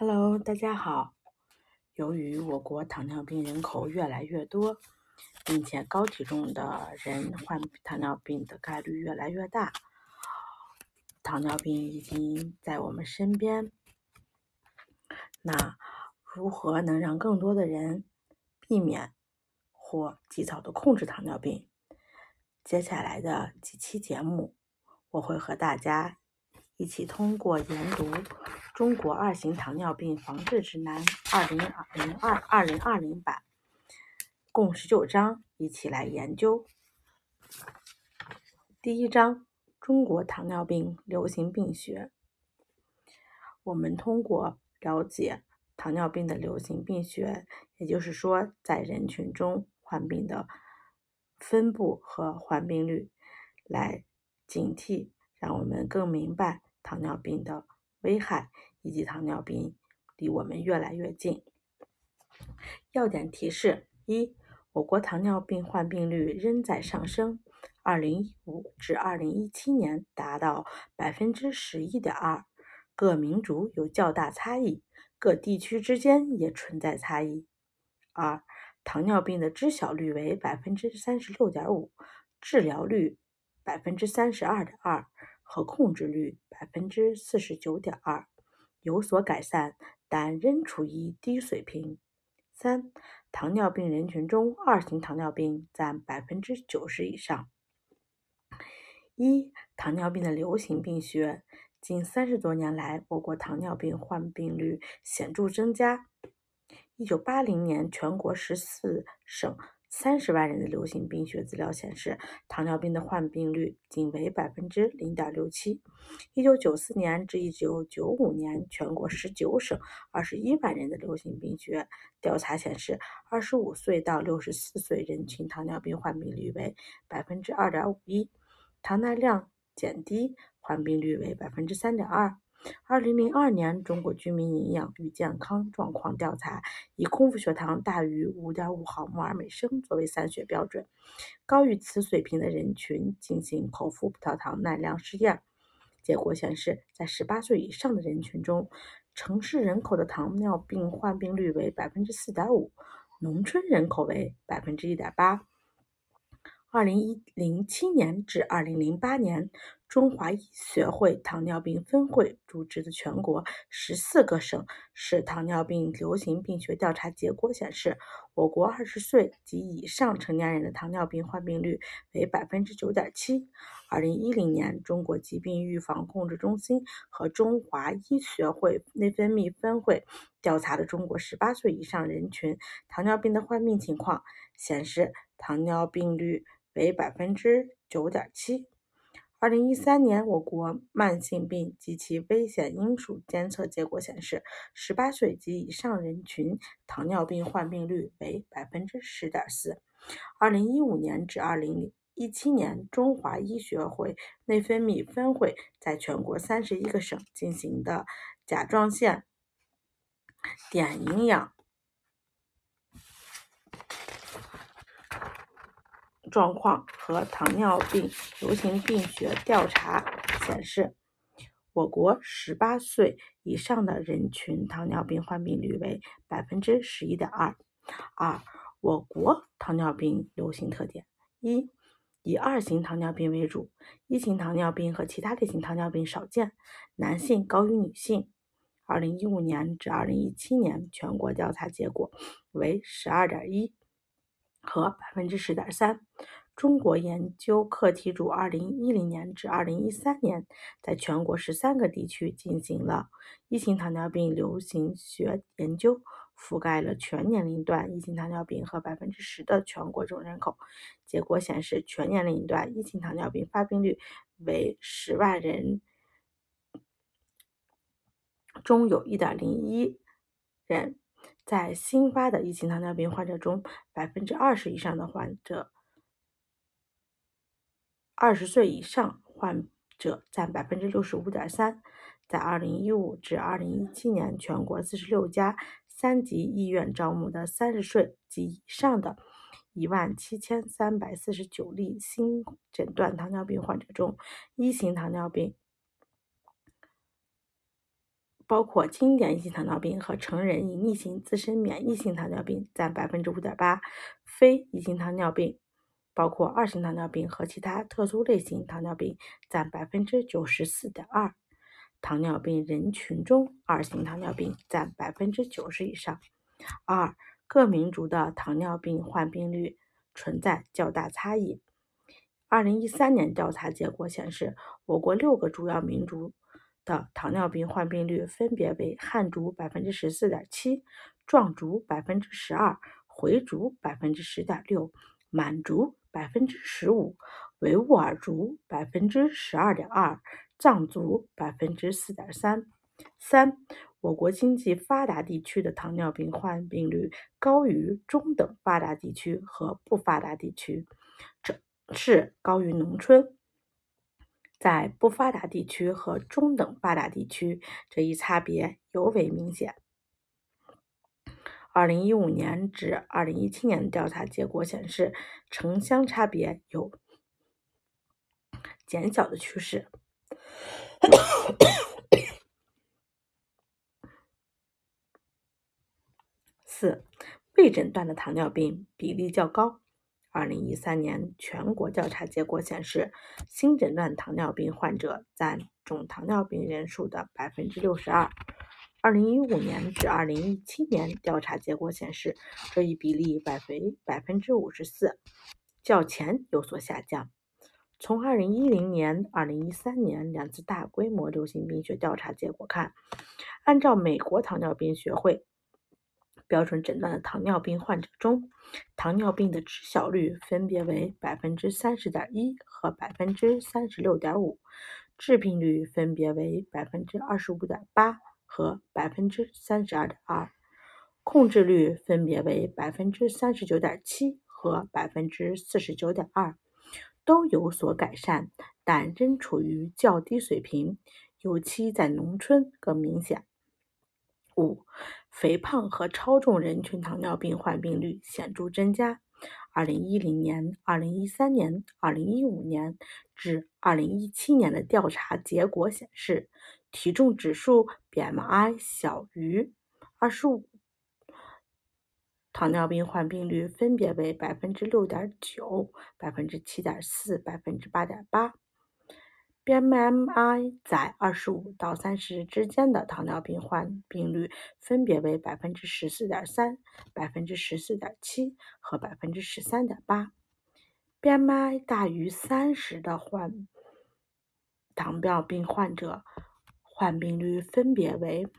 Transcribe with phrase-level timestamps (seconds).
[0.00, 1.12] Hello，大家好。
[1.96, 4.78] 由于我国糖尿病人口越来越多，
[5.44, 9.72] 并且高体重的人患糖尿病的概率越来越大，
[11.24, 13.72] 糖尿病已经在我们身边。
[15.42, 15.76] 那
[16.32, 18.04] 如何能让更多的人
[18.60, 19.12] 避免
[19.72, 21.66] 或及早的控制糖尿病？
[22.62, 24.54] 接下来的几期节目，
[25.10, 26.18] 我会和大家
[26.78, 28.04] 一起通过研读。
[28.72, 31.02] 《中国二型糖尿病防治指南
[31.34, 33.42] （二零二零二二零二零版）》
[34.52, 36.64] 共十九章，一起来研究。
[38.80, 39.44] 第一章：
[39.80, 42.12] 中国糖尿病流行病学。
[43.64, 45.42] 我们通过了解
[45.76, 47.44] 糖尿病的流行病学，
[47.78, 50.46] 也就是说，在人群中患病的
[51.40, 53.10] 分布和患病率，
[53.64, 54.04] 来
[54.46, 55.10] 警惕，
[55.40, 57.66] 让我们更明白糖尿病的
[58.00, 58.50] 危害。
[58.82, 59.74] 以及糖尿病
[60.16, 61.42] 离我们越来越近。
[62.92, 64.34] 要点提示：一、
[64.72, 67.40] 我国糖尿病患病率仍在上升
[67.82, 70.64] ，2015至2017年达到
[70.96, 72.46] 百分之十一点二，
[72.94, 74.82] 各民族有较大差异，
[75.18, 77.46] 各地区之间也存在差异。
[78.12, 78.42] 二、
[78.84, 81.92] 糖尿病的知晓率为百分之三十六点五，
[82.40, 83.18] 治疗率
[83.64, 85.04] 百分之三十二点二
[85.48, 88.26] 和控制率百分之四十九点二。
[88.82, 91.98] 有所改善，但仍处于低水平。
[92.52, 92.92] 三、
[93.32, 97.48] 糖尿病人群中，二型糖尿病占百分之九十以上。
[99.14, 101.42] 一、糖尿病的流行病学。
[101.80, 106.08] 近三十多年来，我国糖尿病患病率显著增加。
[106.96, 109.56] 一九八零年，全国十四省。
[109.90, 115.80] 三十万人的流行病学资料显示，糖尿病的患病率仅为百分之零点六七。
[116.34, 119.78] 一九九四年至一九九五年，全国十九省
[120.10, 121.88] 二十一万人的流行病学
[122.20, 122.98] 调查显示，
[123.30, 126.76] 二十五岁到六十四岁人群糖尿病患病率为
[127.08, 128.30] 百分之二点五一，
[128.82, 132.36] 糖耐量减低患病率为百分之三点二。
[132.86, 136.62] 二零零二年中国居民营养与健康状况调查，
[136.96, 140.86] 以空腹血糖大于五点五毫摩尔每升作为散血标准，
[141.46, 145.40] 高于此水平的人群进行口服葡萄糖耐量试验，
[146.02, 148.68] 结果显示，在十八岁以上的人群中，
[149.14, 152.72] 城市人口的糖尿病患病率为百分之四点五，
[153.20, 155.46] 农村人口为百分之一点八。
[156.70, 159.50] 二零一零七年至二零零八年。
[159.88, 167.96] 中华医学会糖尿病分会组织的全国十四个省市糖尿病流行病学调查结果显示，
[168.34, 171.80] 我国二十岁及以上成年人的糖尿病患病率
[172.12, 173.48] 为百分之九点七。
[173.88, 180.04] 二零一零年，中国疾病预防控制中心和中华医学会内分泌分会
[180.42, 182.58] 调查的中国十八岁以上人群
[182.90, 184.22] 糖尿病的患病情况
[184.58, 186.44] 显示，糖尿病率
[186.78, 188.68] 为百分之九点七。
[189.40, 194.44] 二零一三年，我国慢性病及其危险因素监测结果显示，
[194.74, 199.80] 十八岁及以上人群糖尿病患病率为百分之十点四。
[200.38, 208.06] 二零一五年至二零一七年，中华医学会内分泌分会在全国三十一个省进行的
[208.46, 209.24] 甲状腺
[210.70, 211.52] 碘营养。
[216.38, 218.08] 状况和糖尿病
[218.40, 220.04] 流行病学调查
[220.46, 220.94] 显示，
[221.72, 227.56] 我国十八岁以上的人群糖尿病患病率为百分之十一点二。
[228.14, 228.40] 二、
[228.80, 231.06] 我国糖尿病流行特点：
[231.40, 231.72] 一、
[232.22, 233.72] 以二型糖尿病为主，
[234.06, 236.52] 一型糖尿病和其他类型糖尿病少见，
[236.94, 238.30] 男性高于女性。
[238.86, 242.12] 二零一五年至二零一七年全国调查结果
[242.52, 243.74] 为十二点一。
[244.62, 246.00] 和百分之十点三。
[246.56, 250.44] 中国研究课题组二零一零年至二零一三年，
[250.82, 253.10] 在全国十三个地区进行了
[253.46, 256.02] 一型糖尿病流行学研究，
[256.36, 260.56] 覆盖了全年龄段一型糖尿病和百分之十的全国总人口。
[261.06, 263.96] 结果显示，全年龄段一型糖尿病发病率
[264.38, 265.80] 为十万人
[268.64, 270.00] 中有一点零一
[270.66, 270.98] 人。
[271.48, 273.62] 在新发的一型糖尿病患者中，
[273.94, 275.72] 百分之二十以上的患者，
[278.14, 279.66] 二十岁以上患
[279.98, 281.82] 者占百分之六十五点三。
[282.28, 285.56] 在二零一五至二零一七年，全国四十六家
[285.86, 289.16] 三级医院招募的三十岁及以上的
[289.72, 294.18] 一万七千三百四十九例新诊断糖尿病患者中，
[294.54, 295.54] 一型糖尿病。
[298.48, 303.82] 包括经典一型糖尿病和成人隐匿性自身免疫性糖尿病占百分之五点八，
[304.24, 305.58] 非一型糖尿病，
[306.14, 309.18] 包括二型糖尿病和其他特殊类型糖尿病
[309.50, 311.34] 占百分之九十四点二。
[312.00, 316.18] 糖尿病人群中，二型糖尿病占百分之九十以上。
[316.86, 317.14] 二、
[317.46, 319.76] 各民族的糖尿病患病率
[320.14, 321.60] 存在较大差异。
[322.48, 324.56] 二零一三年调查结果显示，
[324.86, 326.32] 我国六个主要民族
[326.88, 330.82] 的糖尿病患病率分别为汉族百分之十四点七、
[331.26, 332.76] 壮族百分之十二、
[333.06, 334.90] 回族百分之十点六、
[335.28, 337.16] 满族百分之十五、
[337.58, 340.18] 维吾尔族百分之十二点二。
[340.60, 342.66] 藏族百分之四点三
[343.16, 343.58] 三，
[344.00, 350.84] 我国经济发达地区的糖尿病患病率高于中等发达地区和不发达地区，
[351.44, 351.54] 这
[351.92, 353.37] 是高于农村。
[354.58, 359.76] 在不发达地区和中等发达地区，这一差别尤为明显。
[361.72, 365.14] 二零一五年至二零一七年的调查结果显示，
[365.48, 366.90] 城乡差别有
[368.84, 369.86] 减小的趋势。
[376.64, 377.04] 四、
[377.56, 379.80] 未诊断的糖尿病比例较高。
[380.38, 383.10] 二零一三年全国调查结果显示，
[383.48, 388.30] 新诊断糖尿病患者占总糖尿病人数的百分之六十二。
[389.02, 392.36] 二零一五年至二零一七年调查结果显示，
[392.72, 395.18] 这一比例百分百分之五十四，
[395.82, 397.28] 较前有所下降。
[397.98, 402.92] 从二零一零年、二零一三年两次大规模流行病学调查结果看，
[403.64, 405.44] 按照美国糖尿病学会
[406.48, 408.50] 标准诊断的糖尿病患者中，
[408.96, 414.58] 糖尿病的知晓率分别为百分之三十点一和百分之三十六点五，
[415.18, 420.50] 致病率分别为百分之二十五点八和百分之三十二点二，
[421.22, 426.56] 控制率分别为百分之三十九点七和百分之四十九点二。
[427.24, 428.50] 都有所改善，
[428.84, 430.96] 但仍处于较低水平，
[431.42, 433.44] 尤其在农村更明显。
[434.58, 434.84] 五、
[435.30, 439.20] 肥胖和超重人群糖尿病患病率显著增加。
[439.72, 442.98] 二零一零年、二零一三年、二零一五年
[443.36, 446.50] 至二零一七年的调查结果显示，
[446.90, 449.72] 体重指数 BMI 小于
[450.18, 450.68] 二十五。
[452.52, 458.54] 糖尿病患病率分别为百分之六点九、百分之七点四、百分之八点八。
[459.68, 464.50] BMI 在二十五到三十之间的糖尿病患病率
[464.80, 466.78] 分别为百分之十四点三、
[467.12, 470.32] 百分之十四点七和百分之十三点八。
[471.20, 473.68] BMI 大于三十的患
[474.94, 476.24] 糖尿病患者
[476.82, 478.50] 患病率分别为。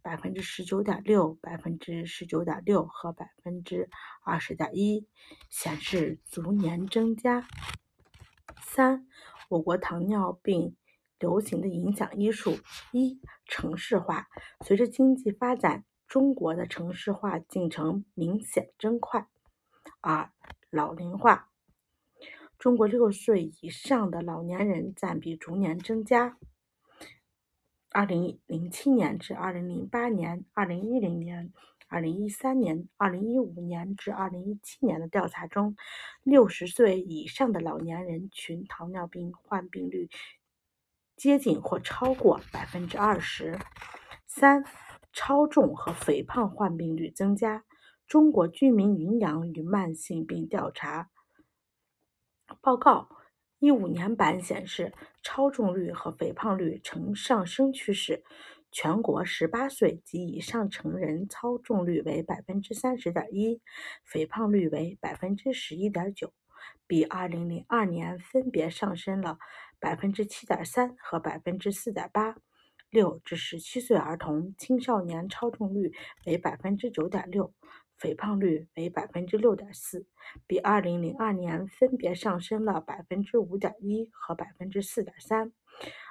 [0.00, 3.90] 百分之十九点六、百分之十九点六和百分之
[4.22, 5.06] 二十点一，
[5.50, 7.46] 显示逐年增加。
[8.62, 9.07] 三、
[9.48, 10.76] 我国糖尿病
[11.18, 12.58] 流行的影响因素：
[12.92, 14.28] 一、城市化。
[14.64, 19.26] 随着经济发展，中国的城市化进程明显增快。
[20.00, 20.30] 二、
[20.70, 21.50] 老龄化。
[22.58, 26.36] 中国六岁以上的老年人占比逐年增加。
[27.90, 31.52] 二零零七年至二零零八年、二零一零年、
[31.88, 35.76] 二零一三年、二零一五年至二零一七年的调查中，
[36.22, 40.08] 六十岁以上的老年人群糖尿病患病率
[41.16, 43.58] 接近或超过百分之二十
[44.26, 44.64] 三。
[45.10, 47.64] 超重和肥胖患病率增加。
[48.06, 51.10] 中国居民营养与慢性病调查
[52.60, 53.08] 报告。
[53.58, 54.92] 一五年版显示，
[55.22, 58.22] 超重率和肥胖率呈上升趋势。
[58.70, 63.60] 全国十八岁及以上成人超重率为百分之三十点一，
[64.04, 66.32] 肥胖率为百分之十一点九，
[66.86, 69.38] 比二零零二年分别上升了
[69.80, 72.36] 百分之七点三和百分之四点八。
[72.90, 75.92] 六至十七岁儿童、青少年超重率
[76.24, 77.52] 为百分之九点六。
[77.98, 80.06] 肥胖率为百分之六点四，
[80.46, 85.52] 比二零零二年分别上升了百分之五点一和百分之四点三。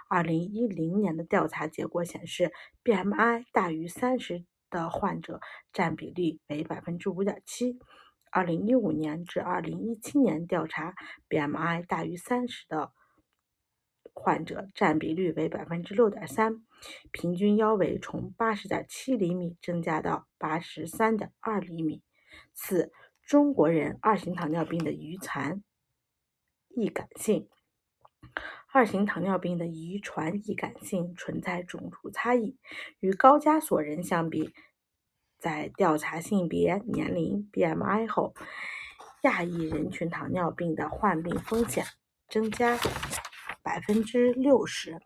[0.10, 2.52] 二零一零年的调查结果显示
[2.84, 5.42] ，BMI 大于三十的患者
[5.74, 7.78] 占比例为百分之五点七。
[8.32, 10.96] 二零一五年至二零一七年调查
[11.30, 12.92] ，BMI 大于三十的
[14.14, 16.64] 患者占比率为百分之六点三。
[17.12, 22.02] 平均腰围从八十点七厘米增加到八十三点二厘米。
[22.54, 22.92] 四、
[23.24, 25.64] 中国人二型糖尿病的遗传
[26.70, 27.50] 易感性。
[28.78, 32.60] 二型糖尿病的遗传易感性存在种族差异，
[33.00, 34.54] 与高加索人相比，
[35.40, 38.36] 在调查性别、年龄、BMI 后，
[39.24, 41.86] 亚裔人群糖尿病的患病风险
[42.30, 42.78] 增加
[43.64, 45.00] 百分之六十，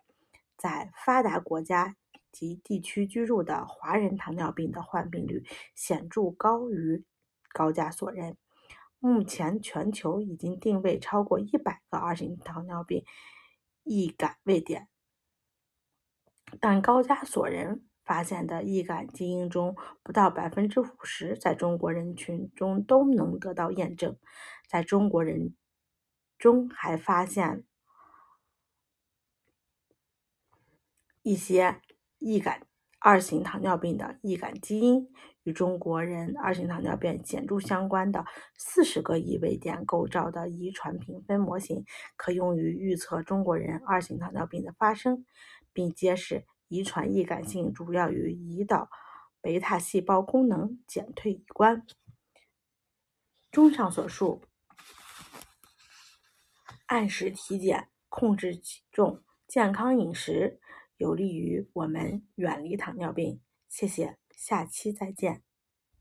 [0.58, 1.96] 在发达国家
[2.30, 7.06] 及地区居住的华人糖尿病的患病率显著高于
[7.54, 8.36] 高加索人。
[8.98, 13.02] 目前，全球已经定位超过一百个二型糖尿病
[13.84, 14.88] 易感位点，
[16.60, 24.18] 但高加索人发现的易感基因中不到百分之五十在中国人群中都能得到验证。
[24.68, 25.54] 在中国人
[26.38, 27.64] 中还发现
[31.22, 31.80] 一些
[32.18, 32.66] 易感。
[33.04, 35.12] 二型糖尿病的易感基因
[35.44, 38.24] 与中国人二型糖尿病显著相关的
[38.56, 41.84] 四十个易位点构造的遗传评分模型，
[42.16, 45.24] 可用于预测中国人二型糖尿病的发生，
[45.72, 48.88] 并揭示遗传易感性主要与胰岛
[49.40, 51.84] 贝塔细胞功能减退有关。
[53.50, 54.42] 综上所述，
[56.86, 60.60] 按时体检、控制体重、健康饮食。
[60.98, 63.40] 有利于我们远离糖尿病。
[63.68, 65.44] 谢谢，下期再见。